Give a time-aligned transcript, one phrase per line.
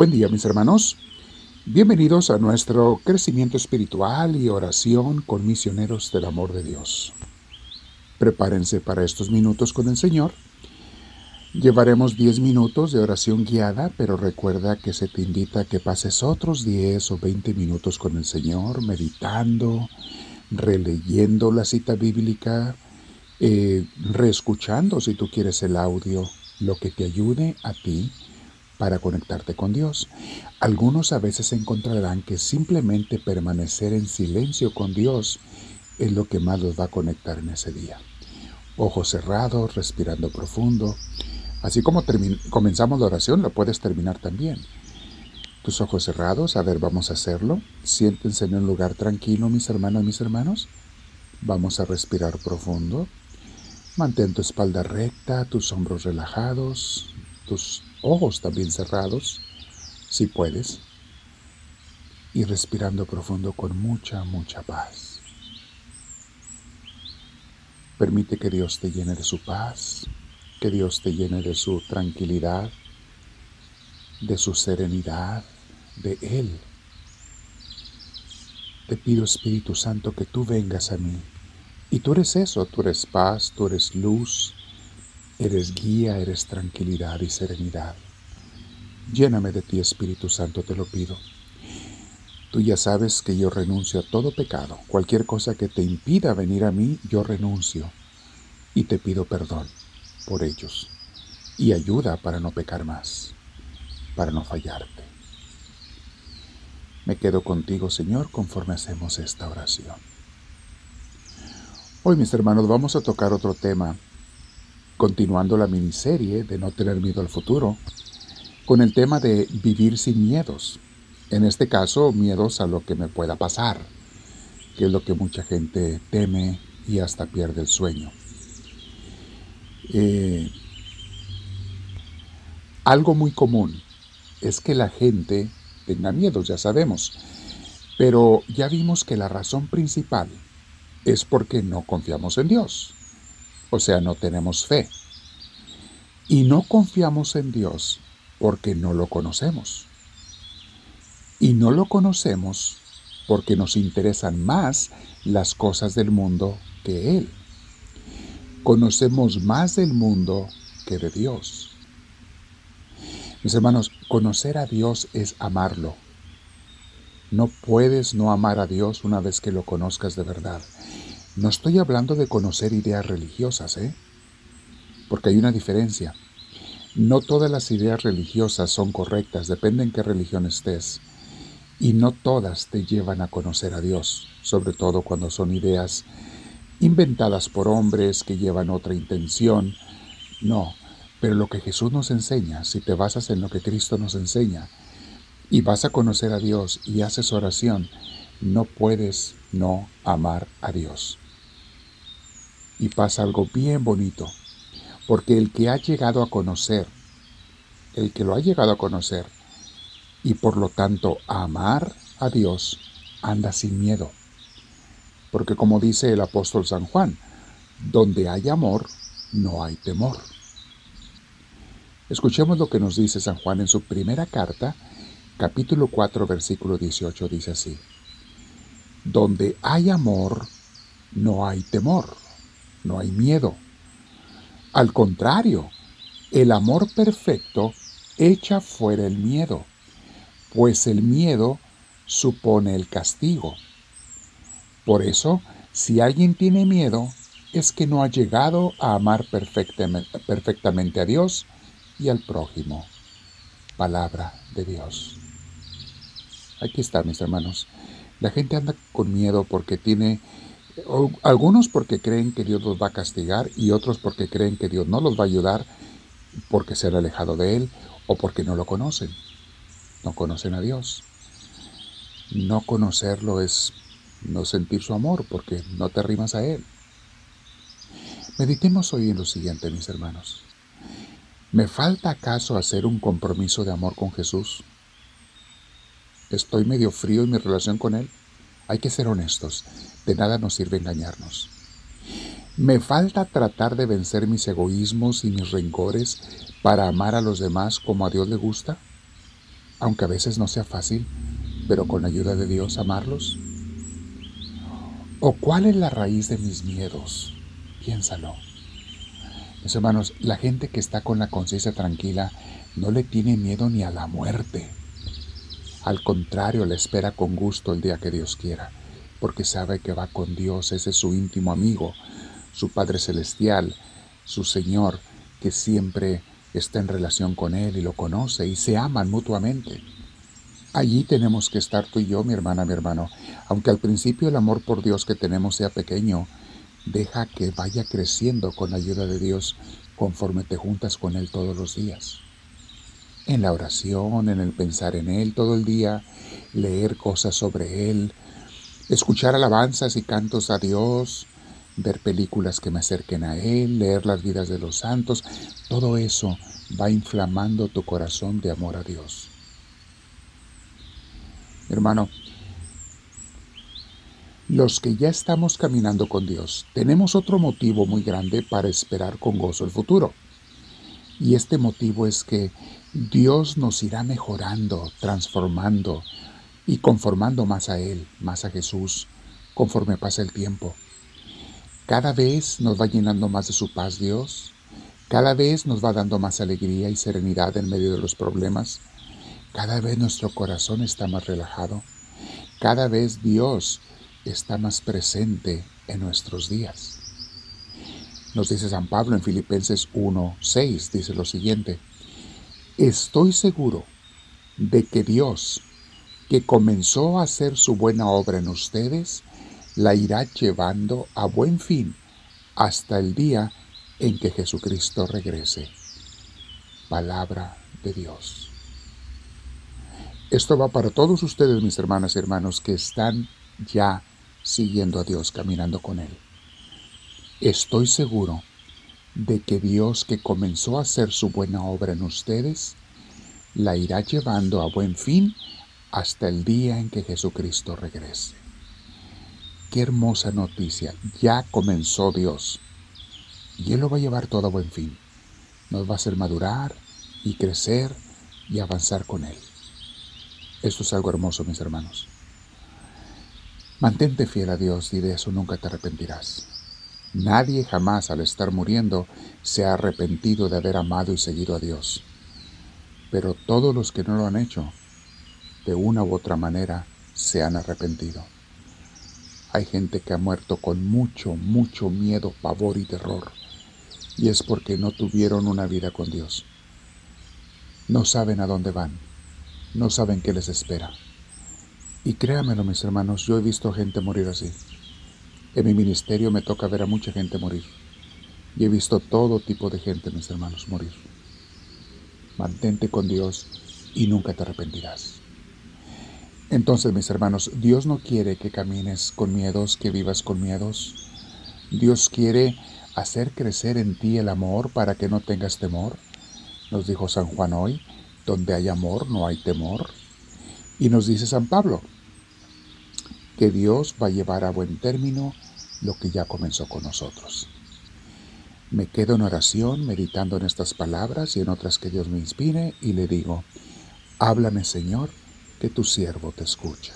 [0.00, 0.96] Buen día mis hermanos.
[1.66, 7.12] Bienvenidos a nuestro crecimiento espiritual y oración con misioneros del amor de Dios.
[8.18, 10.32] Prepárense para estos minutos con el Señor.
[11.52, 16.22] Llevaremos 10 minutos de oración guiada, pero recuerda que se te invita a que pases
[16.22, 19.86] otros 10 o 20 minutos con el Señor, meditando,
[20.50, 22.74] releyendo la cita bíblica,
[23.38, 26.24] eh, reescuchando si tú quieres el audio,
[26.58, 28.10] lo que te ayude a ti
[28.80, 30.08] para conectarte con Dios.
[30.58, 35.38] Algunos a veces encontrarán que simplemente permanecer en silencio con Dios
[35.98, 37.98] es lo que más los va a conectar en ese día.
[38.78, 40.96] Ojos cerrados, respirando profundo.
[41.60, 42.02] Así como
[42.48, 44.56] comenzamos la oración, lo puedes terminar también.
[45.62, 47.60] Tus ojos cerrados, a ver, vamos a hacerlo.
[47.84, 50.68] Siéntense en un lugar tranquilo, mis hermanas, mis hermanos.
[51.42, 53.08] Vamos a respirar profundo.
[53.98, 57.12] Mantén tu espalda recta, tus hombros relajados,
[57.46, 59.40] tus ojos también cerrados,
[60.08, 60.80] si puedes,
[62.32, 65.20] y respirando profundo con mucha, mucha paz.
[67.98, 70.06] Permite que Dios te llene de su paz,
[70.60, 72.70] que Dios te llene de su tranquilidad,
[74.20, 75.44] de su serenidad,
[75.96, 76.58] de Él.
[78.86, 81.16] Te pido Espíritu Santo que tú vengas a mí.
[81.90, 84.54] Y tú eres eso, tú eres paz, tú eres luz,
[85.40, 87.94] Eres guía, eres tranquilidad y serenidad.
[89.10, 91.16] Lléname de ti, Espíritu Santo, te lo pido.
[92.50, 94.78] Tú ya sabes que yo renuncio a todo pecado.
[94.86, 97.90] Cualquier cosa que te impida venir a mí, yo renuncio.
[98.74, 99.66] Y te pido perdón
[100.26, 100.90] por ellos.
[101.56, 103.32] Y ayuda para no pecar más,
[104.16, 105.04] para no fallarte.
[107.06, 109.96] Me quedo contigo, Señor, conforme hacemos esta oración.
[112.02, 113.96] Hoy, mis hermanos, vamos a tocar otro tema
[115.00, 117.78] continuando la miniserie de No tener miedo al futuro,
[118.66, 120.78] con el tema de vivir sin miedos.
[121.30, 123.80] En este caso, miedos a lo que me pueda pasar,
[124.76, 128.12] que es lo que mucha gente teme y hasta pierde el sueño.
[129.94, 130.50] Eh,
[132.84, 133.80] algo muy común
[134.42, 135.48] es que la gente
[135.86, 137.14] tenga miedos, ya sabemos,
[137.96, 140.28] pero ya vimos que la razón principal
[141.06, 142.92] es porque no confiamos en Dios
[143.70, 144.88] o sea, no tenemos fe.
[146.28, 148.00] Y no confiamos en Dios
[148.38, 149.86] porque no lo conocemos.
[151.38, 152.76] Y no lo conocemos
[153.26, 154.90] porque nos interesan más
[155.24, 157.30] las cosas del mundo que Él.
[158.62, 160.48] Conocemos más del mundo
[160.86, 161.70] que de Dios.
[163.42, 165.94] Mis hermanos, conocer a Dios es amarlo.
[167.30, 170.60] No puedes no amar a Dios una vez que lo conozcas de verdad.
[171.40, 173.94] No estoy hablando de conocer ideas religiosas, ¿eh?
[175.08, 176.12] Porque hay una diferencia.
[176.94, 181.00] No todas las ideas religiosas son correctas, depende en qué religión estés.
[181.78, 186.04] Y no todas te llevan a conocer a Dios, sobre todo cuando son ideas
[186.78, 189.72] inventadas por hombres que llevan otra intención.
[190.42, 190.74] No,
[191.22, 194.68] pero lo que Jesús nos enseña, si te basas en lo que Cristo nos enseña,
[195.48, 197.88] y vas a conocer a Dios y haces oración,
[198.42, 201.16] no puedes no amar a Dios
[202.80, 204.26] y pasa algo bien bonito,
[205.06, 206.86] porque el que ha llegado a conocer,
[207.94, 209.26] el que lo ha llegado a conocer
[210.24, 212.78] y por lo tanto amar a Dios,
[213.20, 214.10] anda sin miedo.
[215.30, 217.18] Porque como dice el apóstol San Juan,
[217.92, 218.86] donde hay amor,
[219.32, 220.16] no hay temor.
[222.08, 224.74] Escuchemos lo que nos dice San Juan en su primera carta,
[225.36, 227.78] capítulo 4, versículo 18, dice así,
[229.04, 230.46] donde hay amor,
[231.12, 232.29] no hay temor
[232.84, 233.54] no hay miedo.
[234.72, 235.70] Al contrario,
[236.30, 237.72] el amor perfecto
[238.18, 239.64] echa fuera el miedo,
[240.54, 241.58] pues el miedo
[242.06, 243.54] supone el castigo.
[244.84, 245.40] Por eso,
[245.72, 247.12] si alguien tiene miedo,
[247.52, 251.46] es que no ha llegado a amar perfectamente, a Dios
[251.98, 252.86] y al prójimo.
[253.76, 255.16] Palabra de Dios.
[256.60, 257.66] Aquí está, mis hermanos.
[258.20, 260.20] La gente anda con miedo porque tiene
[261.22, 264.86] algunos porque creen que Dios los va a castigar y otros porque creen que Dios
[264.86, 265.64] no los va a ayudar
[266.48, 267.70] porque se han alejado de Él
[268.06, 269.10] o porque no lo conocen.
[270.04, 271.04] No conocen a Dios.
[272.32, 273.72] No conocerlo es
[274.22, 276.64] no sentir su amor porque no te arrimas a Él.
[278.38, 280.42] Meditemos hoy en lo siguiente, mis hermanos.
[281.52, 284.62] ¿Me falta acaso hacer un compromiso de amor con Jesús?
[286.30, 288.08] ¿Estoy medio frío en mi relación con Él?
[288.70, 289.64] Hay que ser honestos.
[290.06, 291.48] De nada nos sirve engañarnos.
[292.56, 296.22] Me falta tratar de vencer mis egoísmos y mis rencores
[296.62, 298.78] para amar a los demás como a Dios le gusta.
[299.80, 301.06] aunque a veces no sea fácil,
[301.66, 303.38] pero con la ayuda de Dios amarlos?
[305.18, 307.34] ¿O cuál es la raíz de mis miedos?
[307.84, 308.36] Piénsalo.
[309.64, 312.30] Mis hermanos, la gente que está con la conciencia tranquila
[312.76, 314.70] no le tiene miedo ni a la muerte.
[315.82, 318.70] Al contrario, le espera con gusto el día que Dios quiera,
[319.18, 321.94] porque sabe que va con Dios, ese es su íntimo amigo,
[322.52, 323.74] su Padre Celestial,
[324.24, 325.00] su Señor,
[325.40, 326.22] que siempre
[326.52, 329.82] está en relación con Él y lo conoce y se aman mutuamente.
[330.74, 333.08] Allí tenemos que estar tú y yo, mi hermana, mi hermano.
[333.48, 336.28] Aunque al principio el amor por Dios que tenemos sea pequeño,
[336.84, 339.56] deja que vaya creciendo con la ayuda de Dios
[339.96, 342.20] conforme te juntas con Él todos los días.
[343.30, 346.02] En la oración, en el pensar en Él todo el día,
[346.52, 348.12] leer cosas sobre Él,
[348.88, 351.28] escuchar alabanzas y cantos a Dios,
[351.76, 355.22] ver películas que me acerquen a Él, leer las vidas de los santos,
[355.68, 356.38] todo eso
[356.78, 359.28] va inflamando tu corazón de amor a Dios.
[361.68, 362.08] Hermano,
[364.48, 369.38] los que ya estamos caminando con Dios, tenemos otro motivo muy grande para esperar con
[369.38, 370.12] gozo el futuro.
[371.20, 372.50] Y este motivo es que
[372.92, 376.02] Dios nos irá mejorando, transformando
[376.66, 379.06] y conformando más a Él, más a Jesús,
[379.54, 380.74] conforme pasa el tiempo.
[381.86, 384.50] Cada vez nos va llenando más de su paz Dios,
[385.06, 388.80] cada vez nos va dando más alegría y serenidad en medio de los problemas,
[389.52, 391.84] cada vez nuestro corazón está más relajado.
[392.60, 393.80] Cada vez Dios
[394.24, 396.98] está más presente en nuestros días.
[398.34, 401.78] Nos dice San Pablo en Filipenses 1:6, dice lo siguiente,
[402.88, 403.84] estoy seguro
[404.56, 405.62] de que Dios,
[406.28, 409.22] que comenzó a hacer su buena obra en ustedes,
[409.76, 411.94] la irá llevando a buen fin
[412.56, 413.52] hasta el día
[413.98, 415.68] en que Jesucristo regrese.
[416.88, 418.48] Palabra de Dios.
[420.30, 423.28] Esto va para todos ustedes, mis hermanas y hermanos, que están
[423.72, 424.02] ya
[424.42, 426.16] siguiendo a Dios, caminando con Él.
[427.40, 428.42] Estoy seguro
[429.14, 432.76] de que Dios que comenzó a hacer su buena obra en ustedes,
[433.54, 435.34] la irá llevando a buen fin
[435.90, 438.34] hasta el día en que Jesucristo regrese.
[439.70, 442.60] Qué hermosa noticia, ya comenzó Dios
[443.58, 444.96] y Él lo va a llevar todo a buen fin.
[445.70, 446.74] Nos va a hacer madurar
[447.24, 447.94] y crecer
[448.48, 449.36] y avanzar con Él.
[450.62, 452.08] Esto es algo hermoso, mis hermanos.
[453.78, 456.59] Mantente fiel a Dios y de eso nunca te arrepentirás.
[457.12, 459.06] Nadie jamás al estar muriendo
[459.42, 462.02] se ha arrepentido de haber amado y seguido a Dios.
[463.10, 464.72] Pero todos los que no lo han hecho,
[465.66, 468.24] de una u otra manera, se han arrepentido.
[469.52, 473.32] Hay gente que ha muerto con mucho, mucho miedo, pavor y terror,
[474.16, 476.44] y es porque no tuvieron una vida con Dios.
[477.88, 479.10] No saben a dónde van
[479.74, 480.90] no saben qué les espera.
[482.04, 484.50] Y créanmelo, mis hermanos, yo he visto gente morir así.
[485.52, 487.64] En mi ministerio me toca ver a mucha gente morir.
[488.56, 490.92] Y he visto todo tipo de gente, mis hermanos, morir.
[492.38, 493.46] Mantente con Dios
[493.92, 495.16] y nunca te arrepentirás.
[496.50, 500.94] Entonces, mis hermanos, Dios no quiere que camines con miedos, que vivas con miedos.
[501.72, 502.56] Dios quiere
[502.94, 505.96] hacer crecer en ti el amor para que no tengas temor.
[506.70, 507.80] Nos dijo San Juan hoy,
[508.24, 509.90] donde hay amor no hay temor.
[510.78, 511.82] Y nos dice San Pablo
[513.40, 515.32] que Dios va a llevar a buen término
[515.80, 517.48] lo que ya comenzó con nosotros.
[518.70, 522.74] Me quedo en oración meditando en estas palabras y en otras que Dios me inspire
[522.82, 523.42] y le digo,
[524.18, 525.08] háblame Señor,
[525.58, 526.92] que tu siervo te escucha.